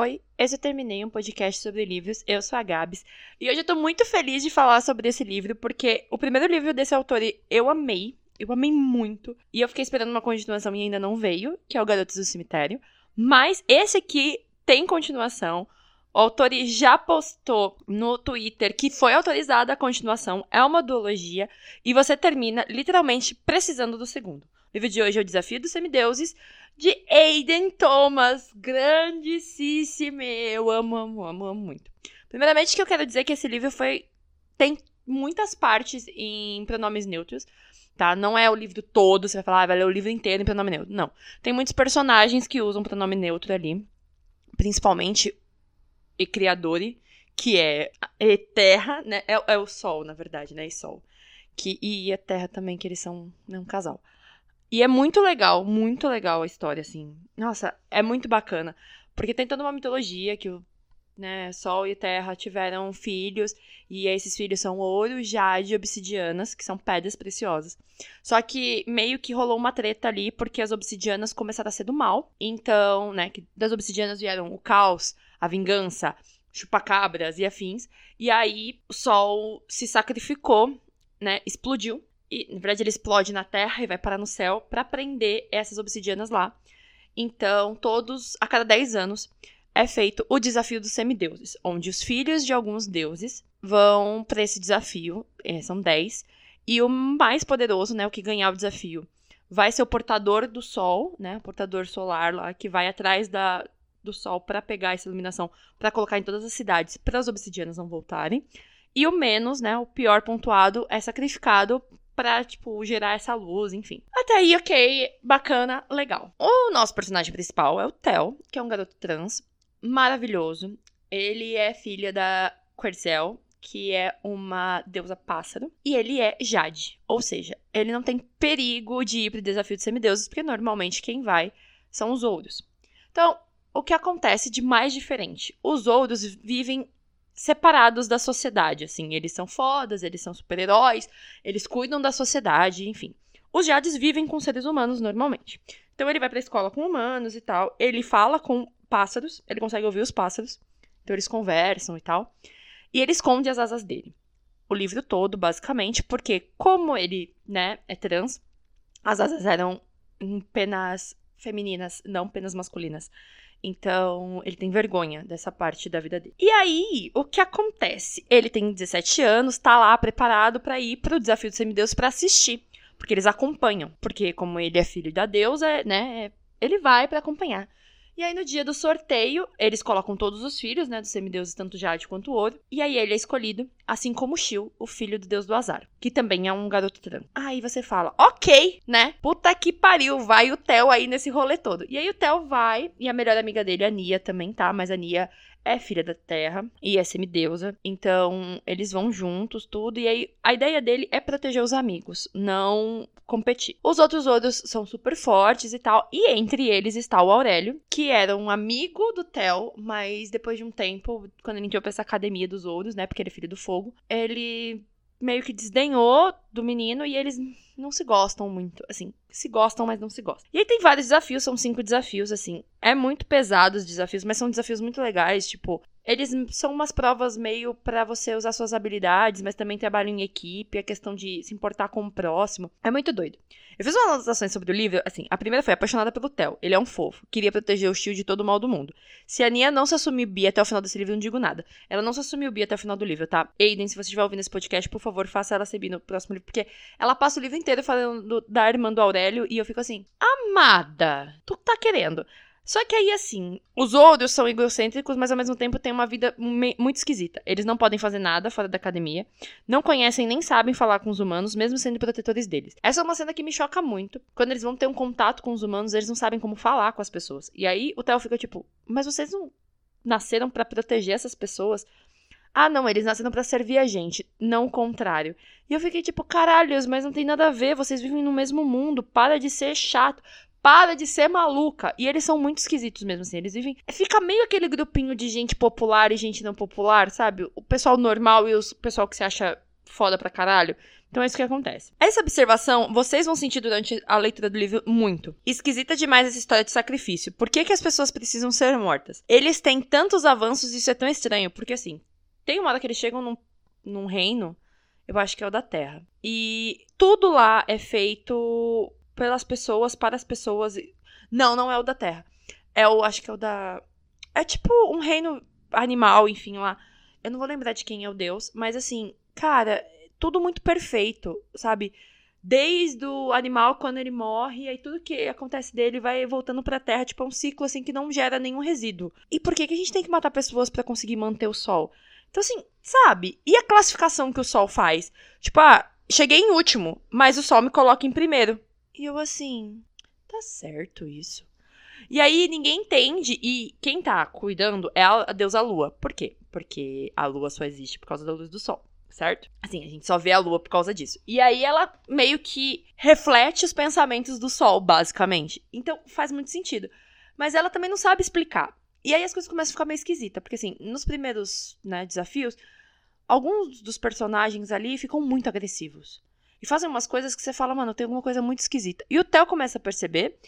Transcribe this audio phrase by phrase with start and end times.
[0.00, 2.22] Oi, esse eu terminei um podcast sobre livros.
[2.24, 3.04] Eu sou a Gabs.
[3.40, 6.72] E hoje eu tô muito feliz de falar sobre esse livro, porque o primeiro livro
[6.72, 8.14] desse autor eu amei.
[8.38, 9.36] Eu amei muito.
[9.52, 12.24] E eu fiquei esperando uma continuação e ainda não veio, que é o Garotos do
[12.24, 12.80] Cemitério.
[13.16, 15.66] Mas esse aqui tem continuação.
[16.14, 20.46] O autor já postou no Twitter que foi autorizada a continuação.
[20.48, 21.50] É uma duologia.
[21.84, 24.44] E você termina literalmente precisando do segundo.
[24.44, 26.36] O livro de hoje é O Desafio dos Semideuses,
[26.78, 28.50] de Aiden Thomas.
[28.54, 30.22] Grandíssimo.
[30.22, 31.90] Eu amo, amo, amo, amo muito.
[32.28, 34.06] Primeiramente, que eu quero dizer que esse livro foi.
[34.56, 37.46] tem muitas partes em pronomes neutros.
[37.96, 38.14] Tá?
[38.14, 40.46] Não é o livro todo, você vai falar, ah, vai ler o livro inteiro em
[40.46, 40.94] pronome neutro.
[40.94, 41.10] Não.
[41.42, 43.84] Tem muitos personagens que usam pronome neutro ali.
[44.56, 45.36] Principalmente
[46.16, 47.00] e Criadore,
[47.34, 49.22] que é e Terra, né?
[49.26, 50.66] É, é, o Sol, na verdade, né?
[50.66, 51.02] E Sol.
[51.56, 54.00] Que, e a Terra também, que eles são né, um casal.
[54.70, 57.16] E é muito legal, muito legal a história, assim.
[57.36, 58.76] Nossa, é muito bacana.
[59.16, 60.64] Porque tem toda uma mitologia que o
[61.18, 63.54] né, Sol e Terra tiveram filhos,
[63.90, 67.76] e esses filhos são ouro, jade e obsidianas, que são pedras preciosas.
[68.22, 71.92] Só que meio que rolou uma treta ali, porque as obsidianas começaram a ser do
[71.92, 72.32] mal.
[72.38, 76.14] Então, né, que das obsidianas vieram o caos, a vingança,
[76.52, 77.88] chupacabras e afins.
[78.18, 80.80] E aí o Sol se sacrificou,
[81.20, 84.84] né, explodiu e, na verdade, ele explode na Terra e vai parar no céu para
[84.84, 86.54] prender essas obsidianas lá.
[87.16, 89.30] Então, todos, a cada 10 anos,
[89.74, 94.60] é feito o desafio dos semideuses, onde os filhos de alguns deuses vão para esse
[94.60, 96.24] desafio, é, são 10,
[96.66, 99.06] e o mais poderoso, né, o que ganhar o desafio,
[99.50, 103.66] vai ser o portador do sol, né, o portador solar lá, que vai atrás da,
[104.02, 107.76] do sol para pegar essa iluminação, para colocar em todas as cidades, para as obsidianas
[107.76, 108.44] não voltarem.
[108.94, 111.82] E o menos, né, o pior pontuado, é sacrificado
[112.18, 114.02] pra, tipo, gerar essa luz, enfim.
[114.12, 116.34] Até aí, ok, bacana, legal.
[116.36, 119.40] O nosso personagem principal é o Theo, que é um garoto trans
[119.80, 120.76] maravilhoso.
[121.08, 126.98] Ele é filha da Querzel, que é uma deusa pássaro, e ele é Jade.
[127.06, 131.22] Ou seja, ele não tem perigo de ir pro desafio de semideuses, porque normalmente quem
[131.22, 131.52] vai
[131.88, 132.68] são os ouros.
[133.12, 133.38] Então,
[133.72, 135.56] o que acontece de mais diferente?
[135.62, 136.90] Os ouros vivem
[137.38, 139.14] separados da sociedade, assim.
[139.14, 141.08] Eles são fodas, eles são super-heróis,
[141.44, 143.14] eles cuidam da sociedade, enfim.
[143.52, 145.60] Os Jades vivem com seres humanos normalmente.
[145.94, 147.76] Então ele vai pra escola com humanos e tal.
[147.78, 150.60] Ele fala com pássaros, ele consegue ouvir os pássaros.
[151.04, 152.34] Então eles conversam e tal.
[152.92, 154.12] E ele esconde as asas dele.
[154.68, 158.42] O livro todo, basicamente, porque como ele, né, é trans,
[159.04, 159.80] as asas eram
[160.20, 163.10] em penas femininas, não penas masculinas.
[163.62, 166.34] Então, ele tem vergonha dessa parte da vida dele.
[166.38, 168.24] E aí, o que acontece?
[168.30, 172.62] Ele tem 17 anos, tá lá preparado para ir pro desafio dos semideus para assistir,
[172.96, 177.68] porque eles acompanham, porque como ele é filho da deusa, né, ele vai para acompanhar.
[178.18, 181.78] E aí, no dia do sorteio, eles colocam todos os filhos, né, dos semideuses, tanto
[181.78, 182.58] Jade quanto Ouro.
[182.68, 186.10] E aí, ele é escolhido, assim como Shil, o filho do deus do azar, que
[186.10, 187.22] também é um garoto trans.
[187.32, 189.14] Aí você fala, ok, né?
[189.22, 191.86] Puta que pariu, vai o Theo aí nesse rolê todo.
[191.88, 194.90] E aí, o Theo vai, e a melhor amiga dele, a Nia, também tá, mas
[194.90, 195.30] a Nia
[195.68, 197.76] é filha da Terra e é semideusa.
[197.84, 200.00] Então, eles vão juntos, tudo.
[200.00, 203.76] E aí, a ideia dele é proteger os amigos, não competir.
[203.84, 206.08] Os outros Odos são super fortes e tal.
[206.10, 210.64] E entre eles está o Aurélio, que era um amigo do Theo, mas depois de
[210.64, 213.06] um tempo, quando ele entrou pra essa academia dos Ouros, né?
[213.06, 214.82] Porque ele é filho do fogo, ele
[215.20, 217.36] meio que desdenhou do menino e eles
[217.76, 218.84] não se gostam muito.
[218.88, 220.48] Assim, se gostam, mas não se gostam.
[220.52, 222.64] E aí tem vários desafios, são cinco desafios, assim.
[222.80, 225.48] É muito pesado os desafios, mas são desafios muito legais.
[225.48, 230.22] Tipo, eles são umas provas meio para você usar suas habilidades, mas também trabalho em
[230.22, 232.70] equipe, a questão de se importar com o próximo.
[232.82, 233.38] É muito doido.
[233.78, 236.58] Eu fiz umas anotações sobre o livro, assim, a primeira foi apaixonada pelo Theo.
[236.62, 238.92] Ele é um fofo, queria proteger o Shield de todo o mal do mundo.
[239.26, 241.64] Se a Nia não se assumir bi até o final desse livro, não digo nada.
[241.90, 243.48] Ela não se assumiu bi até o final do livro, tá?
[243.60, 246.34] Aiden, se você estiver ouvindo esse podcast, por favor, faça ela ser bi no próximo
[246.34, 246.66] livro, porque
[246.98, 251.34] ela passa o livro inteiro falando da irmã do Aurélio e eu fico assim, amada,
[251.44, 252.26] tu tá querendo.
[252.68, 256.34] Só que aí, assim, os outros são egocêntricos, mas ao mesmo tempo têm uma vida
[256.36, 257.40] muito esquisita.
[257.46, 259.26] Eles não podem fazer nada fora da academia,
[259.66, 262.76] não conhecem nem sabem falar com os humanos, mesmo sendo protetores deles.
[262.82, 264.20] Essa é uma cena que me choca muito.
[264.34, 267.00] Quando eles vão ter um contato com os humanos, eles não sabem como falar com
[267.00, 267.50] as pessoas.
[267.54, 269.50] E aí o Theo fica tipo, mas vocês não
[270.04, 271.86] nasceram para proteger essas pessoas?
[272.52, 275.34] Ah, não, eles nasceram para servir a gente, não o contrário.
[275.70, 278.64] E eu fiquei tipo, caralhos, mas não tem nada a ver, vocês vivem no mesmo
[278.64, 280.22] mundo, para de ser chato
[280.68, 281.94] para de ser maluca.
[281.96, 283.38] E eles são muito esquisitos mesmo, assim.
[283.38, 283.74] Eles vivem.
[283.90, 287.50] Fica meio aquele grupinho de gente popular e gente não popular, sabe?
[287.56, 289.56] O pessoal normal e o pessoal que se acha
[289.86, 290.76] foda pra caralho.
[291.08, 291.90] Então é isso que acontece.
[291.98, 295.34] Essa observação vocês vão sentir durante a leitura do livro muito.
[295.46, 297.32] Esquisita demais essa história de sacrifício.
[297.32, 299.24] Por que, que as pessoas precisam ser mortas?
[299.26, 301.98] Eles têm tantos avanços, isso é tão estranho, porque assim,
[302.44, 303.38] tem uma hora que eles chegam num,
[303.82, 304.54] num reino,
[305.06, 306.06] eu acho que é o da Terra.
[306.22, 310.76] E tudo lá é feito pelas pessoas, para as pessoas.
[311.30, 312.24] Não, não é o da Terra.
[312.74, 313.82] É o, acho que é o da.
[314.32, 315.42] É tipo um reino
[315.72, 316.78] animal, enfim, lá.
[317.22, 319.84] Eu não vou lembrar de quem é o deus, mas assim, cara,
[320.20, 321.92] tudo muito perfeito, sabe?
[322.40, 327.04] Desde o animal quando ele morre, aí tudo que acontece dele vai voltando pra terra,
[327.04, 329.12] tipo, é um ciclo assim que não gera nenhum resíduo.
[329.28, 331.92] E por que, que a gente tem que matar pessoas para conseguir manter o sol?
[332.30, 333.40] Então, assim, sabe?
[333.44, 335.12] E a classificação que o sol faz?
[335.40, 338.60] Tipo, ah, cheguei em último, mas o sol me coloca em primeiro.
[338.98, 339.82] E eu, assim,
[340.26, 341.46] tá certo isso.
[342.10, 345.90] E aí ninguém entende, e quem tá cuidando é a deusa Lua.
[345.90, 346.36] Por quê?
[346.50, 348.84] Porque a Lua só existe por causa da luz do Sol
[349.18, 349.50] certo?
[349.60, 351.18] Assim, a gente só vê a lua por causa disso.
[351.26, 355.60] E aí ela meio que reflete os pensamentos do sol, basicamente.
[355.72, 356.88] Então faz muito sentido.
[357.36, 358.78] Mas ela também não sabe explicar.
[359.04, 362.56] E aí as coisas começam a ficar meio esquisitas, porque assim, nos primeiros, né, desafios,
[363.26, 366.22] alguns dos personagens ali ficam muito agressivos.
[366.60, 369.04] E fazem umas coisas que você fala, mano, tem alguma coisa muito esquisita.
[369.08, 370.38] E o Theo começa a perceber,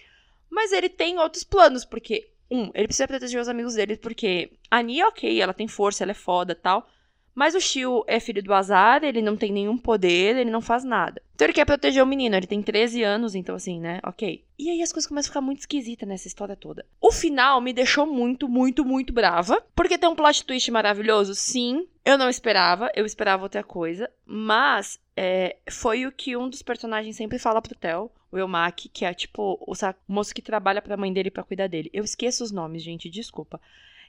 [0.51, 4.83] mas ele tem outros planos, porque um, ele precisa proteger os amigos dele, porque a
[4.83, 6.89] Nia, ok, ela tem força, ela é foda tal.
[7.35, 10.85] Mas o Shio é filho do azar, ele não tem nenhum poder, ele não faz
[10.85, 11.23] nada.
[11.35, 14.01] Então ele quer proteger o menino, ele tem 13 anos, então assim, né?
[14.05, 14.45] Ok.
[14.59, 16.85] E aí as coisas começam a ficar muito esquisitas nessa história toda.
[17.01, 19.63] O final me deixou muito, muito, muito brava.
[19.75, 21.35] Porque tem um plot twist maravilhoso?
[21.35, 21.87] Sim.
[22.05, 24.11] Eu não esperava, eu esperava outra coisa.
[24.27, 29.05] Mas é, foi o que um dos personagens sempre fala pro Theo, o Elmak, que
[29.05, 29.73] é tipo o
[30.07, 31.91] moço que trabalha pra mãe dele para cuidar dele.
[31.93, 33.61] Eu esqueço os nomes, gente, desculpa.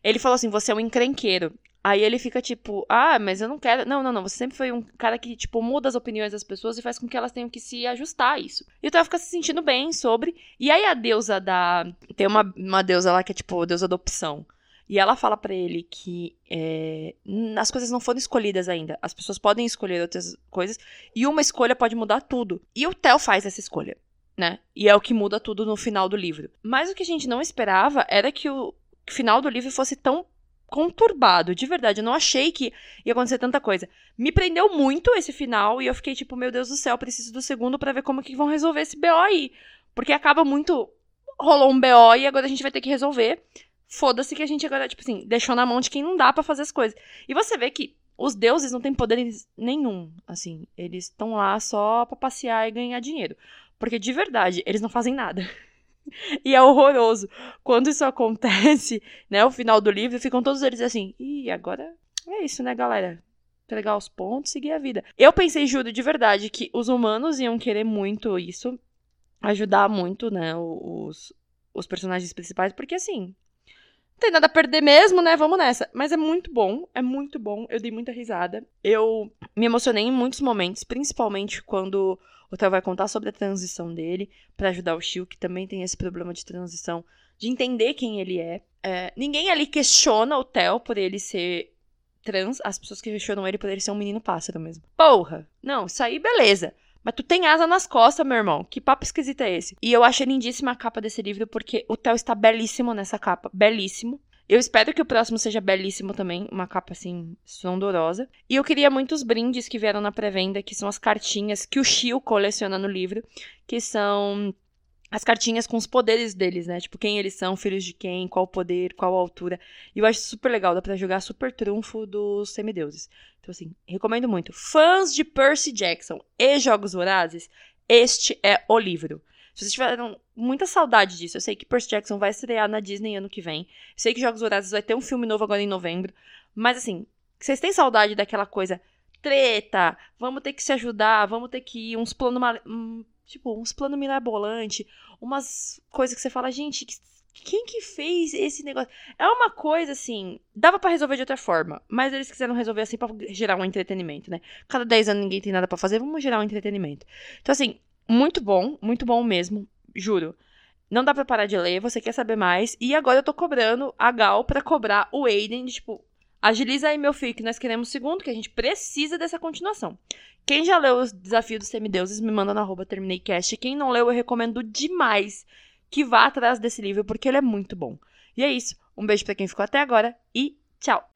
[0.03, 1.53] Ele falou assim: você é um encrenqueiro.
[1.83, 3.87] Aí ele fica tipo, ah, mas eu não quero.
[3.89, 4.21] Não, não, não.
[4.21, 7.07] Você sempre foi um cara que, tipo, muda as opiniões das pessoas e faz com
[7.07, 8.63] que elas tenham que se ajustar a isso.
[8.83, 10.35] E o Theo fica se sentindo bem sobre.
[10.59, 11.91] E aí a deusa da.
[12.15, 14.45] Tem uma, uma deusa lá que é, tipo, deusa da opção.
[14.87, 17.15] E ela fala para ele que é,
[17.57, 18.99] as coisas não foram escolhidas ainda.
[19.01, 20.77] As pessoas podem escolher outras coisas.
[21.15, 22.61] E uma escolha pode mudar tudo.
[22.75, 23.97] E o Theo faz essa escolha.
[24.37, 24.59] Né?
[24.75, 26.49] E é o que muda tudo no final do livro.
[26.61, 28.73] Mas o que a gente não esperava era que o
[29.11, 30.25] final do livro fosse tão
[30.71, 31.99] conturbado, de verdade.
[31.99, 32.73] Eu não achei que
[33.05, 33.89] ia acontecer tanta coisa.
[34.17, 37.41] Me prendeu muito esse final e eu fiquei tipo, meu Deus do céu, preciso do
[37.41, 39.51] segundo para ver como que vão resolver esse BO aí.
[39.93, 40.89] Porque acaba muito.
[41.37, 43.43] Rolou um BO e agora a gente vai ter que resolver.
[43.87, 46.43] Foda-se que a gente agora, tipo assim, deixou na mão de quem não dá para
[46.43, 46.97] fazer as coisas.
[47.27, 49.17] E você vê que os deuses não têm poder
[49.57, 50.65] nenhum, assim.
[50.77, 53.35] Eles estão lá só pra passear e ganhar dinheiro.
[53.77, 55.45] Porque de verdade, eles não fazem nada.
[56.43, 57.29] E é horroroso.
[57.63, 61.93] Quando isso acontece, né, o final do livro, ficam todos eles assim, e agora
[62.27, 63.23] é isso, né, galera?
[63.67, 65.03] Pegar os pontos seguir a vida.
[65.17, 68.77] Eu pensei, juro, de verdade, que os humanos iam querer muito isso,
[69.41, 71.33] ajudar muito, né, os,
[71.73, 73.33] os personagens principais, porque assim,
[74.21, 75.35] tem nada a perder mesmo, né?
[75.35, 75.89] Vamos nessa.
[75.93, 77.65] Mas é muito bom, é muito bom.
[77.69, 78.63] Eu dei muita risada.
[78.83, 82.17] Eu me emocionei em muitos momentos, principalmente quando
[82.49, 85.81] o Theo vai contar sobre a transição dele para ajudar o Shio, que também tem
[85.81, 87.03] esse problema de transição,
[87.37, 88.61] de entender quem ele é.
[88.83, 91.73] é ninguém ali questiona o Theo por ele ser
[92.23, 94.83] trans, as pessoas que questionam ele por ele ser um menino pássaro mesmo.
[94.95, 95.49] Porra!
[95.63, 96.75] Não, isso aí beleza.
[97.03, 98.63] Mas tu tem asa nas costas, meu irmão.
[98.63, 99.75] Que papo esquisito é esse?
[99.81, 103.49] E eu achei lindíssima a capa desse livro, porque o Theo está belíssimo nessa capa.
[103.53, 104.19] Belíssimo.
[104.47, 108.27] Eu espero que o próximo seja belíssimo também, uma capa assim, sondorosa.
[108.49, 111.85] E eu queria muitos brindes que vieram na pré-venda, que são as cartinhas que o
[111.85, 113.23] Shio coleciona no livro,
[113.65, 114.53] que são
[115.11, 116.79] as cartinhas com os poderes deles, né?
[116.79, 119.59] Tipo, quem eles são, filhos de quem, qual poder, qual altura.
[119.93, 123.09] E eu acho super legal, dá pra jogar super trunfo dos semideuses.
[123.41, 124.53] Então, assim, recomendo muito.
[124.53, 127.49] Fãs de Percy Jackson e Jogos Vorazes,
[127.89, 129.21] este é o livro.
[129.53, 133.17] Se vocês tiveram muita saudade disso, eu sei que Percy Jackson vai estrear na Disney
[133.17, 133.61] ano que vem.
[133.63, 136.13] Eu sei que Jogos Vorazes vai ter um filme novo agora em novembro.
[136.55, 137.05] Mas assim,
[137.37, 138.79] vocês têm saudade daquela coisa
[139.21, 142.41] treta, vamos ter que se ajudar, vamos ter que ir, uns planos,
[143.31, 144.87] tipo, uns planos mirabolante,
[145.19, 146.85] umas coisas que você fala, gente,
[147.33, 148.89] quem que fez esse negócio?
[149.17, 152.97] É uma coisa assim, dava para resolver de outra forma, mas eles quiseram resolver assim
[152.97, 154.41] para gerar um entretenimento, né?
[154.67, 157.05] Cada 10 anos ninguém tem nada para fazer, vamos gerar um entretenimento.
[157.41, 160.35] Então assim, muito bom, muito bom mesmo, juro.
[160.89, 162.75] Não dá pra parar de ler, você quer saber mais.
[162.81, 166.03] E agora eu tô cobrando a Gal pra cobrar o Aiden, de, tipo,
[166.41, 169.97] agiliza aí, meu filho, que nós queremos segundo, que a gente precisa dessa continuação.
[170.45, 173.55] Quem já leu os desafios dos semideuses, me manda na arroba termineicast.
[173.57, 175.45] Quem não leu, eu recomendo demais
[175.89, 177.97] que vá atrás desse livro, porque ele é muito bom.
[178.35, 178.75] E é isso.
[178.97, 181.10] Um beijo para quem ficou até agora e tchau!